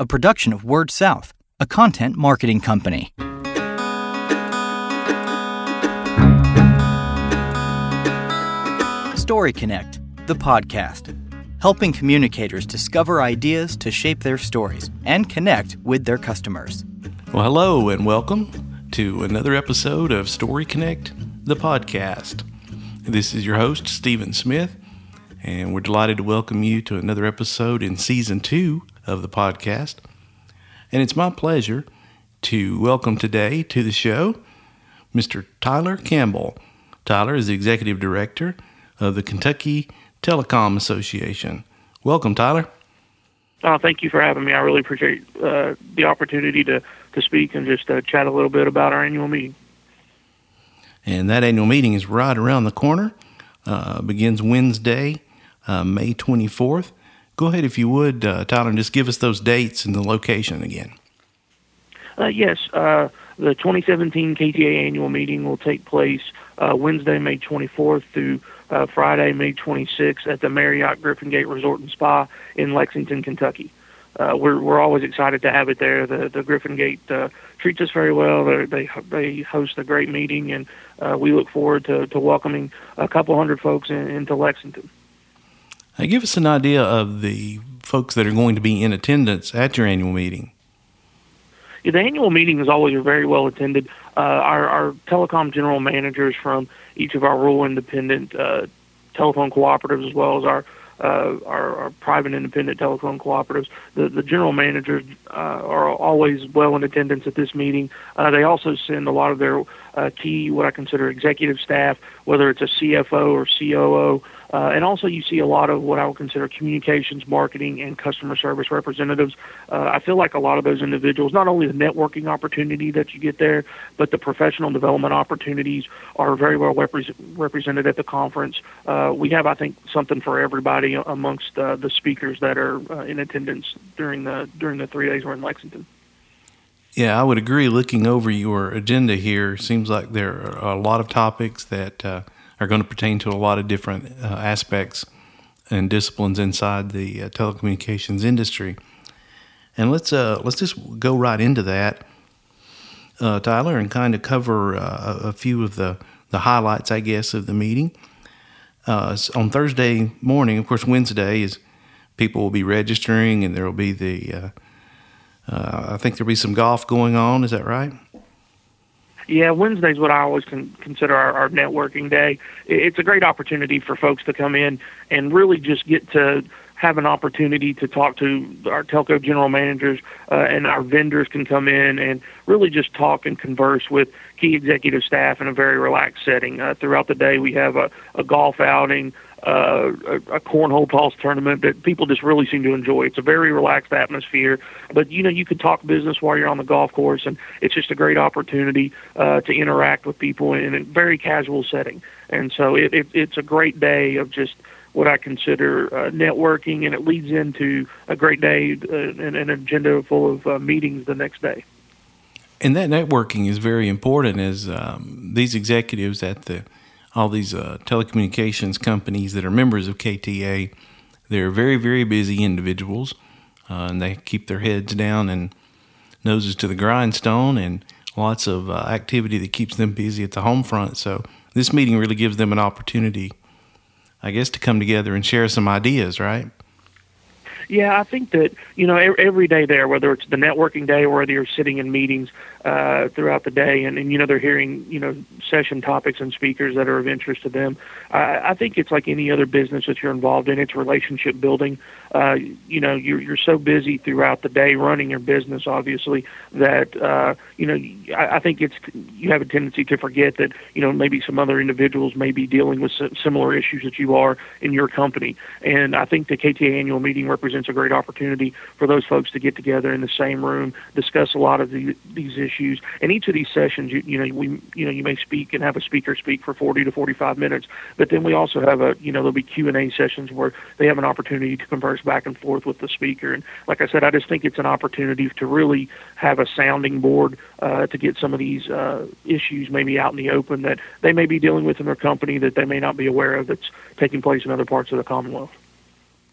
[0.00, 3.12] a production of Word South, a content marketing company.
[9.16, 9.98] Story Connect,
[10.28, 11.16] the podcast,
[11.60, 16.84] helping communicators discover ideas to shape their stories and connect with their customers.
[17.32, 21.12] Well, hello and welcome to another episode of Story Connect,
[21.44, 22.48] the podcast.
[23.02, 24.76] This is your host, Stephen Smith,
[25.42, 29.96] and we're delighted to welcome you to another episode in season two of the podcast.
[30.92, 31.84] And it's my pleasure
[32.42, 34.36] to welcome today to the show
[35.14, 35.46] Mr.
[35.60, 36.56] Tyler Campbell.
[37.04, 38.54] Tyler is the executive director
[39.00, 39.88] of the Kentucky
[40.22, 41.64] Telecom Association.
[42.04, 42.68] Welcome, Tyler.
[43.64, 44.52] Oh, thank you for having me.
[44.52, 46.82] I really appreciate uh, the opportunity to,
[47.14, 49.54] to speak and just uh, chat a little bit about our annual meeting.
[51.06, 53.14] And that annual meeting is right around the corner.
[53.64, 55.22] Uh, begins Wednesday,
[55.66, 56.92] uh, May 24th.
[57.38, 60.02] Go ahead, if you would, uh, Tyler, and just give us those dates and the
[60.02, 60.92] location again.
[62.18, 66.20] Uh, yes, the 2017 KTA annual meeting will take place
[66.60, 71.88] Wednesday, May 24th through uh, Friday, May 26th at the Marriott Griffin Gate Resort and
[71.90, 73.70] Spa in Lexington, Kentucky.
[74.18, 76.04] Uh, we're we're always excited to have it there.
[76.04, 78.44] The the Griffin Gate uh, treats us very well.
[78.44, 80.66] They're, they they host a great meeting, and
[80.98, 84.90] uh, we look forward to, to welcoming a couple hundred folks in, into Lexington.
[86.06, 89.76] Give us an idea of the folks that are going to be in attendance at
[89.76, 90.52] your annual meeting.
[91.82, 93.88] Yeah, the annual meeting is always very well attended.
[94.16, 98.66] Uh, our, our telecom general managers from each of our rural independent uh,
[99.14, 100.64] telephone cooperatives, as well as our
[101.00, 103.68] uh, our, our, private independent telephone cooperatives.
[103.94, 107.88] The, the general managers uh, are always well in attendance at this meeting.
[108.16, 109.62] Uh, they also send a lot of their
[109.94, 114.82] uh, key, what I consider executive staff, whether it's a CFO or COO, uh, and
[114.82, 118.70] also, you see a lot of what I would consider communications, marketing, and customer service
[118.70, 119.34] representatives.
[119.70, 123.12] Uh, I feel like a lot of those individuals, not only the networking opportunity that
[123.12, 123.64] you get there,
[123.98, 125.84] but the professional development opportunities
[126.16, 128.60] are very well repre- represented at the conference.
[128.86, 133.04] Uh, we have, I think, something for everybody amongst uh, the speakers that are uh,
[133.04, 135.84] in attendance during the during the three days we're in Lexington.
[136.92, 137.68] Yeah, I would agree.
[137.68, 142.22] Looking over your agenda here, seems like there are a lot of topics that uh,
[142.60, 145.06] are going to pertain to a lot of different uh, aspects
[145.70, 148.76] and disciplines inside the uh, telecommunications industry.
[149.76, 152.04] And let's uh, let's just go right into that,
[153.20, 155.98] uh, Tyler, and kind of cover uh, a few of the
[156.30, 157.92] the highlights, I guess, of the meeting.
[158.86, 161.58] Uh, on Thursday morning, of course, Wednesday is
[162.16, 164.52] people will be registering, and there will be the
[165.50, 167.44] I think there'll be some golf going on.
[167.44, 167.92] Is that right?
[169.28, 172.38] Yeah, Wednesday's what I always con- consider our, our networking day.
[172.66, 174.80] It's a great opportunity for folks to come in
[175.10, 176.42] and really just get to
[176.76, 180.00] have an opportunity to talk to our telco general managers
[180.30, 184.54] uh, and our vendors can come in and really just talk and converse with key
[184.54, 186.60] executive staff in a very relaxed setting.
[186.60, 189.12] Uh, throughout the day, we have a, a golf outing,
[189.42, 189.92] uh,
[190.30, 193.04] a, cornhole toss tournament that people just really seem to enjoy.
[193.04, 194.58] It's a very relaxed atmosphere,
[194.92, 197.74] but you know you can talk business while you're on the golf course, and it's
[197.74, 202.02] just a great opportunity uh, to interact with people in a very casual setting.
[202.28, 204.54] And so it, it, it's a great day of just
[204.92, 209.50] what I consider uh, networking, and it leads into a great day uh, and an
[209.50, 211.64] agenda full of uh, meetings the next day.
[212.60, 216.64] And that networking is very important as um, these executives at the
[217.14, 220.72] all these uh, telecommunications companies that are members of KTA.
[221.28, 223.14] They're very, very busy individuals,
[223.68, 225.54] uh, and they keep their heads down and
[226.24, 227.84] noses to the grindstone, and
[228.16, 230.96] lots of uh, activity that keeps them busy at the home front.
[230.96, 231.22] So
[231.54, 233.32] this meeting really gives them an opportunity,
[234.22, 236.50] I guess, to come together and share some ideas, right?
[237.68, 241.10] Yeah, I think that you know every day there, whether it's the networking day or
[241.10, 242.30] whether you're sitting in meetings
[242.64, 245.14] uh, throughout the day, and, and you know they're hearing you know
[245.48, 247.76] session topics and speakers that are of interest to them.
[248.10, 250.58] I, I think it's like any other business that you're involved in.
[250.58, 251.78] It's relationship building.
[252.14, 252.36] Uh,
[252.68, 257.34] you know, you're you're so busy throughout the day running your business, obviously, that uh,
[257.58, 260.90] you know I, I think it's you have a tendency to forget that you know
[260.90, 262.92] maybe some other individuals may be dealing with
[263.22, 267.28] similar issues that you are in your company, and I think the KTA annual meeting
[267.28, 270.72] represents presents a great opportunity for those folks to get together in the same room,
[270.94, 272.80] discuss a lot of the, these issues.
[273.00, 275.62] And each of these sessions, you, you know, we, you know, you may speak and
[275.62, 277.66] have a speaker speak for 40 to 45 minutes,
[277.96, 280.52] but then we also have a, you know, there'll be Q and A sessions where
[280.76, 283.34] they have an opportunity to converse back and forth with the speaker.
[283.34, 287.00] And like I said, I just think it's an opportunity to really have a sounding
[287.00, 290.78] board uh, to get some of these uh, issues maybe out in the open that
[291.00, 293.48] they may be dealing with in their company that they may not be aware of
[293.48, 295.50] that's taking place in other parts of the Commonwealth.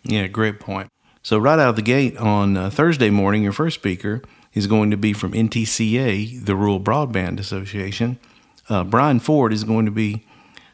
[0.06, 0.90] Yeah, great point.
[1.26, 4.22] So, right out of the gate on uh, Thursday morning, your first speaker
[4.54, 8.20] is going to be from NTCA, the Rural Broadband Association.
[8.70, 10.24] Uh, Brian Ford is going to be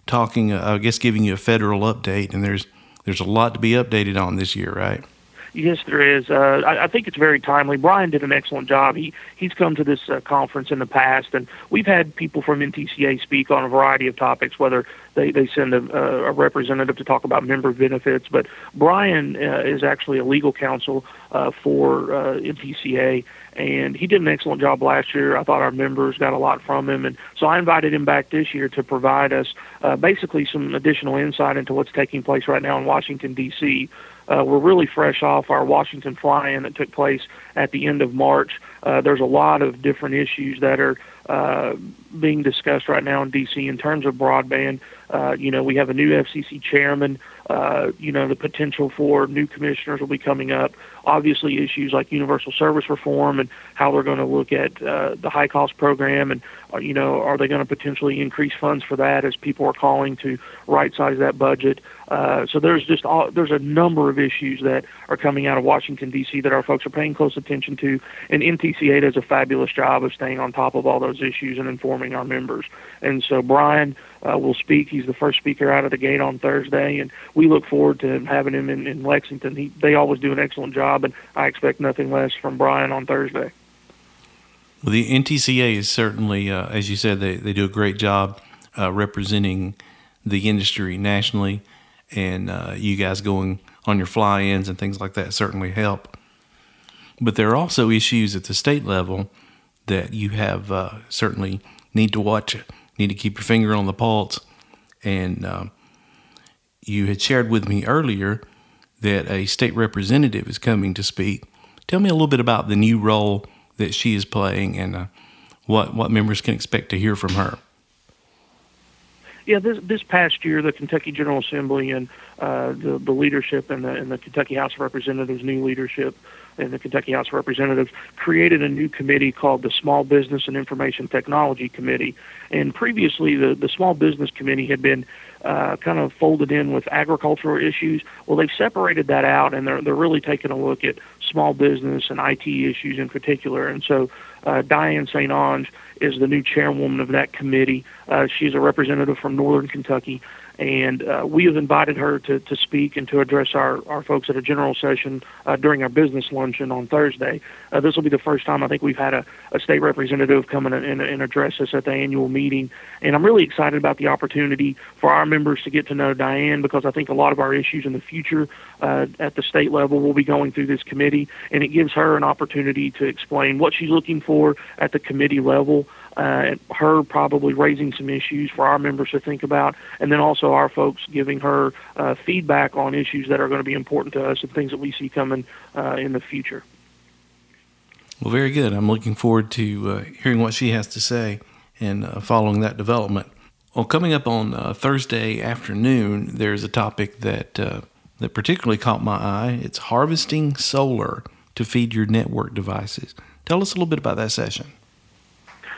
[0.08, 2.68] talking, uh, I guess, giving you a federal update, and there's
[3.06, 5.06] there's a lot to be updated on this year, right?
[5.54, 6.30] Yes, there is.
[6.30, 7.78] Uh, I, I think it's very timely.
[7.78, 8.98] Brian did an excellent job.
[8.98, 12.60] He he's come to this uh, conference in the past, and we've had people from
[12.60, 14.60] NTCA speak on a variety of topics.
[14.60, 19.60] Whether they they send a, a representative to talk about member benefits, but Brian uh,
[19.66, 23.24] is actually a legal counsel uh, for uh, NTCA,
[23.54, 25.38] and he did an excellent job last year.
[25.38, 28.30] I thought our members got a lot from him, and so I invited him back
[28.30, 32.62] this year to provide us uh, basically some additional insight into what's taking place right
[32.62, 33.90] now in Washington D.C.
[34.32, 37.22] Uh, we're really fresh off our Washington fly-in that took place
[37.56, 38.62] at the end of March.
[38.84, 40.98] Uh, there's a lot of different issues that are
[41.28, 41.76] uh,
[42.20, 43.68] being discussed right now in D.C.
[43.68, 44.80] in terms of broadband.
[45.10, 47.20] Uh, you know, we have a new FCC chairman.
[47.52, 50.72] Uh, you know, the potential for new commissioners will be coming up.
[51.04, 55.30] Obviously, issues like universal service reform and how they're going to look at uh, the
[55.30, 56.42] high cost program, and
[56.74, 59.74] uh, you know, are they going to potentially increase funds for that as people are
[59.74, 61.82] calling to right size that budget?
[62.08, 65.66] Uh, so there's just all, there's a number of issues that are coming out of
[65.66, 66.40] Washington D.C.
[66.40, 68.00] that our folks are paying close attention to,
[68.30, 71.68] and NTCA does a fabulous job of staying on top of all those issues and
[71.68, 72.66] informing our members.
[73.02, 73.98] And so Brian
[74.28, 74.90] uh, will speak.
[74.90, 78.20] He's the first speaker out of the gate on Thursday, and we look forward to
[78.26, 79.56] having him in, in Lexington.
[79.56, 83.06] He, they always do an excellent job, and I expect nothing less from Brian on
[83.06, 83.52] Thursday.
[84.84, 88.40] Well, the NTCA is certainly, uh, as you said, they, they do a great job
[88.78, 89.76] uh, representing
[90.26, 91.62] the industry nationally,
[92.12, 96.18] and uh, you guys going on your fly ins and things like that certainly help.
[97.20, 99.30] But there are also issues at the state level
[99.86, 101.62] that you have uh, certainly
[101.94, 102.56] need to watch
[103.02, 104.40] need to keep your finger on the pulse.
[105.04, 105.72] And um,
[106.82, 108.42] you had shared with me earlier
[109.02, 111.44] that a state representative is coming to speak.
[111.88, 113.46] Tell me a little bit about the new role
[113.78, 115.06] that she is playing and uh,
[115.66, 117.58] what what members can expect to hear from her.
[119.46, 122.08] Yeah, this this past year, the Kentucky General Assembly and
[122.40, 126.16] uh, the the leadership and the, and the Kentucky House of Representatives, new leadership,
[126.62, 130.56] and the Kentucky House of Representatives created a new committee called the Small Business and
[130.56, 132.16] Information Technology Committee.
[132.52, 135.06] And previously, the, the Small Business Committee had been
[135.44, 138.04] uh, kind of folded in with agricultural issues.
[138.26, 140.96] Well, they've separated that out, and they're they're really taking a look at
[141.30, 143.68] small business and IT issues in particular.
[143.68, 144.10] And so,
[144.44, 145.32] uh, Diane St.
[145.32, 145.68] Onge
[146.00, 147.86] is the new chairwoman of that committee.
[148.08, 150.22] Uh, she's a representative from Northern Kentucky
[150.62, 154.30] and uh, we have invited her to, to speak and to address our, our folks
[154.30, 157.42] at a general session uh, during our business luncheon on Thursday.
[157.72, 160.46] Uh, this will be the first time I think we've had a, a state representative
[160.46, 162.70] come in and, and address us at the annual meeting,
[163.02, 166.62] and I'm really excited about the opportunity for our members to get to know Diane
[166.62, 168.48] because I think a lot of our issues in the future
[168.82, 172.16] uh, at the state level will be going through this committee, and it gives her
[172.16, 175.88] an opportunity to explain what she's looking for at the committee level
[176.18, 180.54] uh, her probably raising some issues for our members to think about, and then also
[180.54, 184.26] our folks giving her uh, feedback on issues that are going to be important to
[184.26, 186.64] us and things that we see coming uh, in the future.
[188.22, 188.74] Well, very good.
[188.74, 191.40] I'm looking forward to uh, hearing what she has to say
[191.80, 193.28] and uh, following that development.
[193.76, 197.60] Well, coming up on uh, Thursday afternoon, there's a topic that
[198.22, 199.60] that particularly caught my eye.
[199.64, 201.24] It's harvesting solar
[201.56, 203.16] to feed your network devices.
[203.46, 204.68] Tell us a little bit about that session.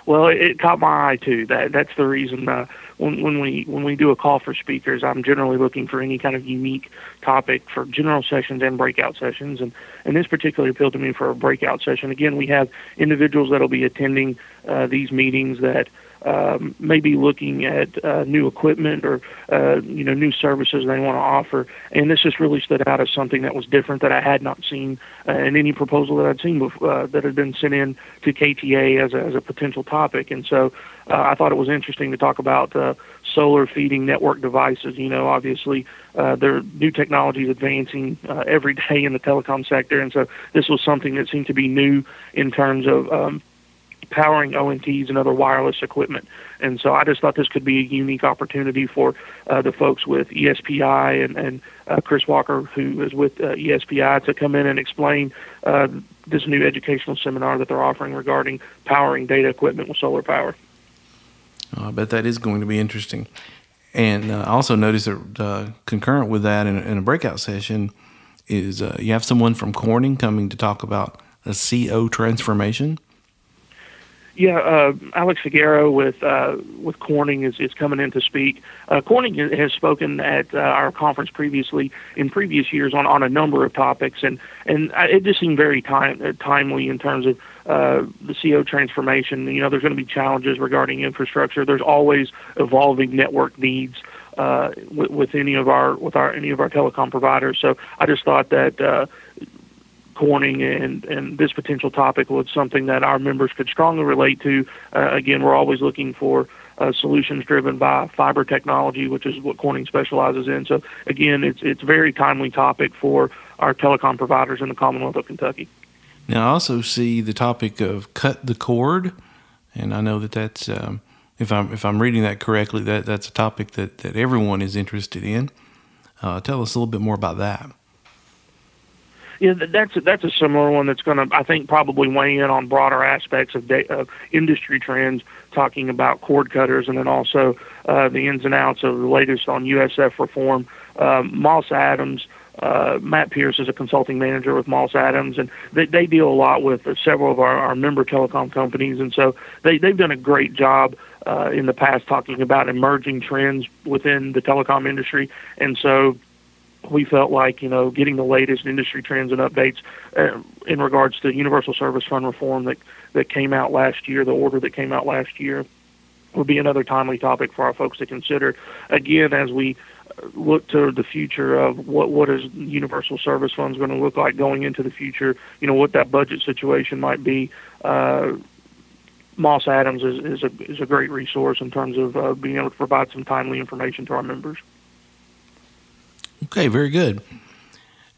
[0.05, 1.45] Well, it, caught my eye too.
[1.45, 2.65] That that's the reason uh,
[2.97, 6.17] when when we when we do a call for speakers, I'm generally looking for any
[6.17, 6.91] kind of unique
[7.21, 9.71] topic for general sessions and breakout sessions, and
[10.03, 12.11] and this particularly appealed to me for a breakout session.
[12.11, 15.87] Again, we have individuals that'll be attending uh, these meetings that
[16.25, 21.15] um, maybe looking at uh, new equipment or uh, you know new services they want
[21.15, 21.67] to offer.
[21.91, 24.63] And this just really stood out as something that was different that I had not
[24.63, 27.95] seen uh, in any proposal that I'd seen before, uh, that had been sent in
[28.23, 30.31] to KTA as a, as a potential topic.
[30.31, 30.71] And so
[31.09, 32.93] uh, I thought it was interesting to talk about uh,
[33.33, 34.97] solar feeding network devices.
[34.97, 40.13] You know, obviously there are new technologies advancing every day in the telecom sector, and
[40.13, 43.41] so this was something that seemed to be new in terms of um,
[44.09, 46.27] powering ONTs and other wireless equipment.
[46.59, 49.15] And so I just thought this could be a unique opportunity for
[49.47, 54.23] uh, the folks with ESPI and, and uh, Chris Walker, who is with uh, ESPI,
[54.25, 55.33] to come in and explain
[55.63, 55.87] uh,
[56.25, 60.55] this new educational seminar that they're offering regarding powering data equipment with solar power.
[61.75, 63.27] Oh, I bet that is going to be interesting.
[63.93, 67.91] And uh, I also noticed that uh, concurrent with that in, in, a breakout session
[68.47, 72.99] is you have someone from Corning coming to talk about a CO transformation.
[74.35, 78.63] Yeah, uh, Alex Figueroa with uh, with Corning is, is coming in to speak.
[78.87, 83.29] Uh, Corning has spoken at uh, our conference previously in previous years on, on a
[83.29, 87.37] number of topics, and and it just seemed very time, uh, timely in terms of
[87.67, 89.45] uh, the CO transformation.
[89.45, 91.63] You know, there's going to be challenges regarding infrastructure.
[91.63, 93.97] There's always evolving network needs
[94.39, 97.59] uh, with, with any of our with our any of our telecom providers.
[97.61, 99.05] So I just thought that uh,
[100.15, 104.65] Corning and and this potential topic was something that our members could strongly relate to.
[104.95, 109.57] Uh, again, we're always looking for uh, solutions driven by fiber technology, which is what
[109.57, 110.65] Corning specializes in.
[110.65, 115.15] So again, it's it's a very timely topic for our telecom providers in the Commonwealth
[115.15, 115.67] of Kentucky.
[116.27, 119.13] Now, I also see the topic of cut the cord,
[119.75, 121.01] and I know that that's um,
[121.39, 124.75] if I'm if I'm reading that correctly, that that's a topic that that everyone is
[124.75, 125.49] interested in.
[126.21, 127.71] Uh, tell us a little bit more about that
[129.43, 132.49] yeah, that's a, that's a similar one that's going to, I think, probably weigh in
[132.49, 135.21] on broader aspects of, of industry trends,
[135.51, 139.49] talking about cord cutters, and then also uh, the ins and outs of the latest
[139.49, 140.65] on USF reform.
[140.95, 142.25] Um, Moss Adams,
[142.59, 146.33] uh, Matt Pierce is a consulting manager with Moss Adams, and they, they deal a
[146.33, 150.15] lot with several of our, our member telecom companies, and so they, they've done a
[150.15, 150.95] great job
[151.27, 156.17] uh, in the past talking about emerging trends within the telecom industry, and so
[156.89, 159.77] we felt like you know getting the latest industry trends and updates
[160.17, 162.77] uh, in regards to universal service fund reform that
[163.13, 165.65] that came out last year, the order that came out last year,
[166.33, 168.55] would be another timely topic for our folks to consider.
[168.89, 169.75] Again, as we
[170.33, 174.35] look to the future of what what is universal service funds going to look like
[174.35, 177.49] going into the future, you know what that budget situation might be.
[177.83, 178.33] Uh,
[179.35, 182.69] Moss Adams is, is a is a great resource in terms of uh, being able
[182.69, 184.57] to provide some timely information to our members.
[186.43, 187.21] Okay, very good.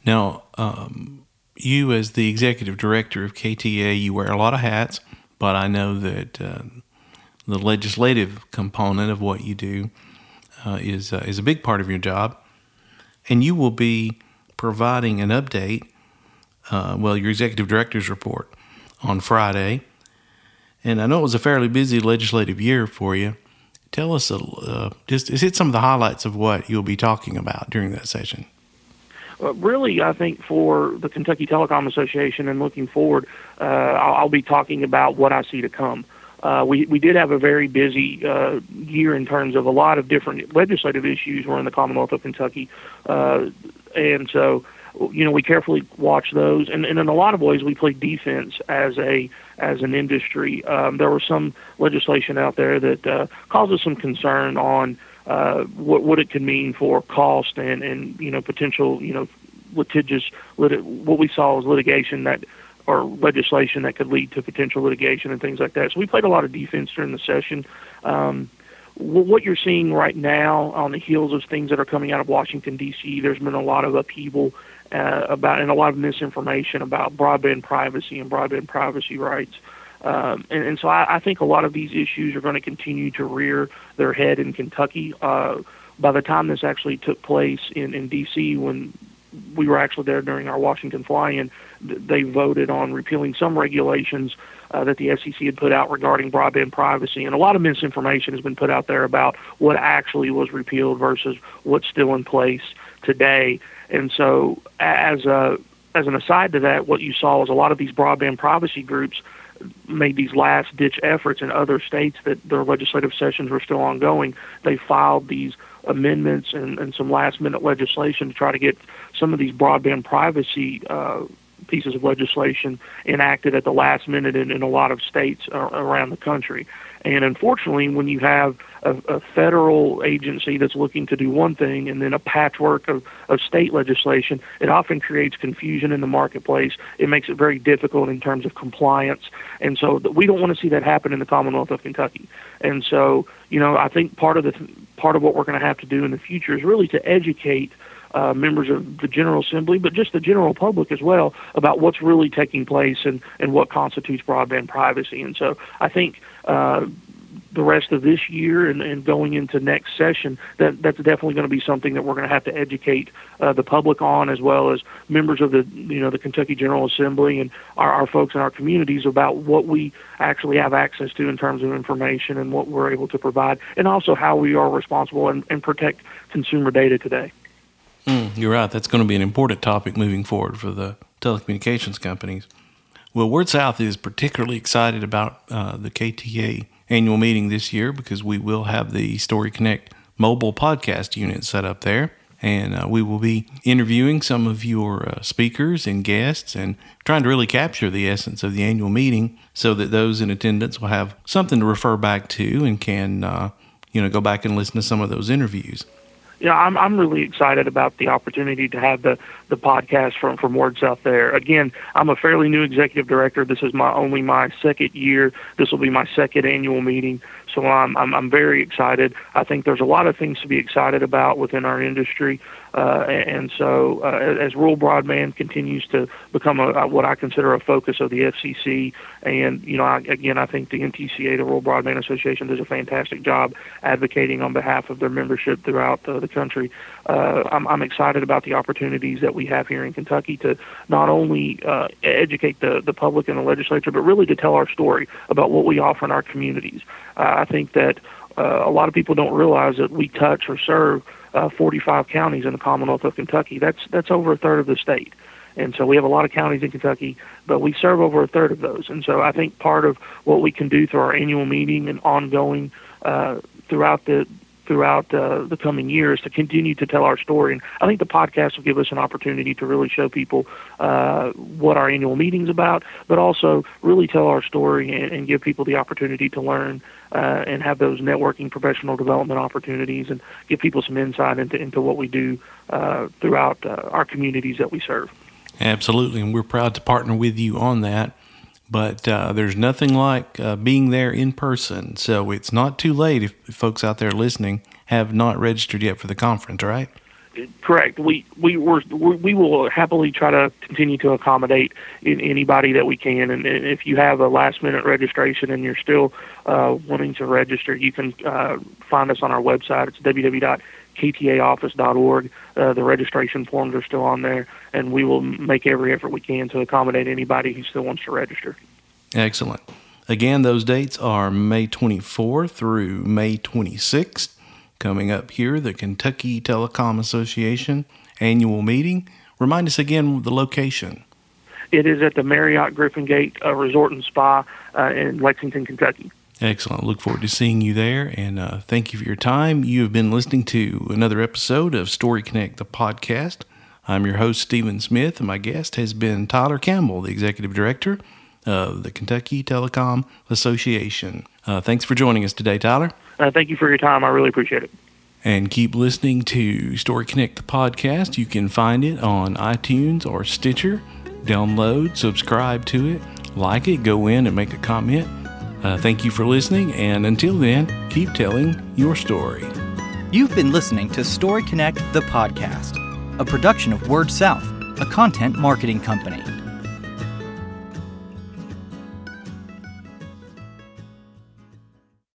[0.06, 5.00] Now, um, you as the executive director of KTA, you wear a lot of hats,
[5.38, 6.64] but I know that uh,
[7.48, 9.92] the legislative component of what you do
[10.66, 12.38] uh, is uh, is a big part of your job,
[13.30, 14.20] and you will be
[14.58, 15.84] providing an update.
[16.72, 18.52] Uh, well, your executive director's report
[19.04, 19.82] on Friday,
[20.84, 23.36] and I know it was a fairly busy legislative year for you.
[23.92, 26.98] Tell us a, uh, just is it some of the highlights of what you'll be
[26.98, 28.46] talking about during that session?
[29.42, 33.28] Uh, really, I think for the Kentucky Telecom Association and looking forward,
[33.60, 36.06] uh, I'll, I'll, be talking about what I see to come.
[36.42, 39.98] Uh, we we did have a very busy uh, year in terms of a lot
[39.98, 42.70] of different legislative issues were in the Commonwealth of Kentucky,
[43.08, 43.50] uh,
[43.96, 44.64] and so
[45.12, 47.94] you know we carefully watch those, and, and in a lot of ways we play
[47.94, 50.64] defense as a as an industry.
[50.66, 54.98] Um, there was some legislation out there that uh, causes some concern on
[55.28, 59.28] uh, what what it could mean for cost and and you know potential you know
[59.74, 60.24] litigious
[60.58, 62.44] lit- what we saw was litigation that
[62.88, 65.92] or legislation that could lead to potential litigation and things like that.
[65.92, 67.66] So we played a lot of defense during the session.
[68.04, 68.50] Um,
[68.96, 72.30] what you're seeing right now on the heels of things that are coming out of
[72.30, 74.54] Washington D.C., there's been a lot of upheaval
[74.92, 79.56] uh, about and a lot of misinformation about broadband privacy and broadband privacy rights.
[80.02, 82.62] Um, and, and so I, I think a lot of these issues are going to
[82.62, 85.14] continue to rear their head in Kentucky.
[85.22, 85.62] Uh,
[85.98, 88.94] by the time this actually took place in, in D.C., when
[89.56, 91.52] we were actually there during our Washington fly-in,
[91.82, 94.36] they voted on repealing some regulations
[94.72, 98.34] uh, that the FCC had put out regarding broadband privacy, and a lot of misinformation
[98.34, 102.64] has been put out there about what actually was repealed versus what's still in place
[103.04, 103.60] today.
[103.90, 105.58] And so, as a
[105.94, 108.84] as an aside to that, what you saw was a lot of these broadband privacy
[108.84, 109.22] groups
[109.88, 114.36] made these last ditch efforts in other states that their legislative sessions were still ongoing.
[114.64, 115.54] They filed these
[115.86, 118.78] amendments and, and some last minute legislation to try to get
[119.18, 121.26] some of these broadband privacy uh,
[121.68, 125.70] pieces of legislation enacted at the last minute in, in a lot of states uh,
[125.72, 126.68] around the country.
[127.06, 131.88] And unfortunately, when you have a, a, federal agency that's looking to do one thing
[131.88, 136.74] and then a patchwork of, of state legislation, it often creates confusion in the marketplace.
[136.98, 139.22] It makes it very difficult in terms of compliance.
[139.62, 142.28] And so we don't want to see that happen in the Commonwealth of Kentucky.
[142.62, 144.54] And so, you know, I think part of the
[144.98, 147.08] part of what we're going to have to do in the future is really to
[147.08, 147.72] educate
[148.16, 152.02] uh, members of the General Assembly, but just the general public as well, about what's
[152.02, 155.22] really taking place and, and what constitutes broadband privacy.
[155.22, 156.86] And so I think uh,
[157.56, 161.46] the rest of this year and, and going into next session, that that's definitely going
[161.46, 163.10] to be something that we're going to have to educate
[163.40, 166.86] uh, the public on, as well as members of the you know the Kentucky General
[166.86, 171.28] Assembly and our, our folks in our communities about what we actually have access to
[171.30, 174.70] in terms of information and what we're able to provide, and also how we are
[174.70, 177.32] responsible and, and protect consumer data today.
[178.06, 178.70] Mm, you're right.
[178.70, 182.48] That's going to be an important topic moving forward for the telecommunications companies.
[183.16, 188.26] Well, Word South is particularly excited about uh, the KTA annual meeting this year because
[188.26, 192.12] we will have the Story Connect mobile podcast unit set up there.
[192.42, 197.24] And uh, we will be interviewing some of your uh, speakers and guests and trying
[197.24, 200.90] to really capture the essence of the annual meeting so that those in attendance will
[200.90, 203.52] have something to refer back to and can, uh,
[203.94, 205.86] you know, go back and listen to some of those interviews
[206.40, 209.18] yeah, I'm I'm really excited about the opportunity to have the
[209.50, 211.32] the podcast from from Word South there.
[211.32, 213.46] Again, I'm a fairly new executive director.
[213.46, 215.32] This is my only my second year.
[215.58, 217.22] This will be my second annual meeting.
[217.54, 219.14] So I'm, I'm I'm very excited.
[219.34, 222.40] I think there's a lot of things to be excited about within our industry,
[222.76, 227.60] uh, and so uh, as rural broadband continues to become a, what I consider a
[227.60, 228.92] focus of the FCC,
[229.24, 232.66] and you know, I, again, I think the NTCA, the Rural Broadband Association, does a
[232.66, 236.70] fantastic job advocating on behalf of their membership throughout the country.
[237.06, 240.58] Uh, I'm, I'm excited about the opportunities that we have here in Kentucky to
[240.90, 244.68] not only uh, educate the the public and the legislature, but really to tell our
[244.68, 246.82] story about what we offer in our communities.
[247.16, 248.00] Uh, I think that
[248.38, 251.04] a lot of people don't realize that we touch or serve
[251.36, 253.60] uh, 45 counties in the Commonwealth of Kentucky.
[253.60, 255.14] That's that's over a third of the state.
[255.58, 257.16] And so we have a lot of counties in Kentucky,
[257.46, 258.90] but we serve over a third of those.
[258.90, 262.00] And so I think part of what we can do through our annual meeting and
[262.04, 262.72] ongoing
[263.04, 263.40] uh,
[263.70, 264.28] throughout the
[264.66, 267.54] throughout uh, the coming years to continue to tell our story.
[267.54, 270.46] And I think the podcast will give us an opportunity to really show people
[270.80, 275.42] uh, what our annual meeting's about, but also really tell our story and, and give
[275.42, 276.82] people the opportunity to learn
[277.12, 281.82] uh, and have those networking professional development opportunities and give people some insight into, into
[281.82, 285.10] what we do uh, throughout uh, our communities that we serve.
[285.60, 288.12] Absolutely, and we're proud to partner with you on that.
[288.70, 291.96] But uh, there's nothing like uh, being there in person.
[291.98, 296.08] So it's not too late if folks out there listening have not registered yet for
[296.08, 296.90] the conference, right?
[297.62, 298.00] Correct.
[298.00, 303.30] We we we will happily try to continue to accommodate in anybody that we can.
[303.30, 306.14] And if you have a last minute registration and you're still
[306.46, 308.58] uh, wanting to register, you can uh,
[308.90, 309.90] find us on our website.
[309.90, 310.00] It's
[310.96, 312.32] www.ktaoffice.org.
[312.56, 316.22] Uh, the registration forms are still on there, and we will make every effort we
[316.22, 318.56] can to accommodate anybody who still wants to register.
[319.14, 319.62] Excellent.
[320.08, 324.36] Again, those dates are May 24 through May 26th.
[324.78, 327.86] Coming up here, the Kentucky Telecom Association
[328.20, 329.08] annual meeting.
[329.40, 331.04] Remind us again the location.
[331.72, 334.46] It is at the Marriott Griffin Gate uh, Resort and Spa
[334.78, 336.12] uh, in Lexington, Kentucky.
[336.42, 336.84] Excellent.
[336.84, 338.14] Look forward to seeing you there.
[338.18, 339.64] And uh, thank you for your time.
[339.64, 343.44] You have been listening to another episode of Story Connect, the podcast.
[343.88, 348.00] I'm your host, Stephen Smith, and my guest has been Tyler Campbell, the Executive Director
[348.46, 351.26] of the Kentucky Telecom Association.
[351.48, 352.92] Uh, thanks for joining us today, Tyler.
[353.18, 354.04] Uh, thank you for your time.
[354.04, 354.72] I really appreciate it.
[355.24, 358.18] And keep listening to Story Connect, the podcast.
[358.18, 360.82] You can find it on iTunes or Stitcher.
[361.24, 363.02] Download, subscribe to it,
[363.36, 365.25] like it, go in and make a comment.
[365.64, 369.46] Uh, thank you for listening, and until then, keep telling your story.
[370.12, 372.78] You've been listening to Story Connect, the podcast,
[373.20, 374.46] a production of Word South,
[374.80, 376.22] a content marketing company.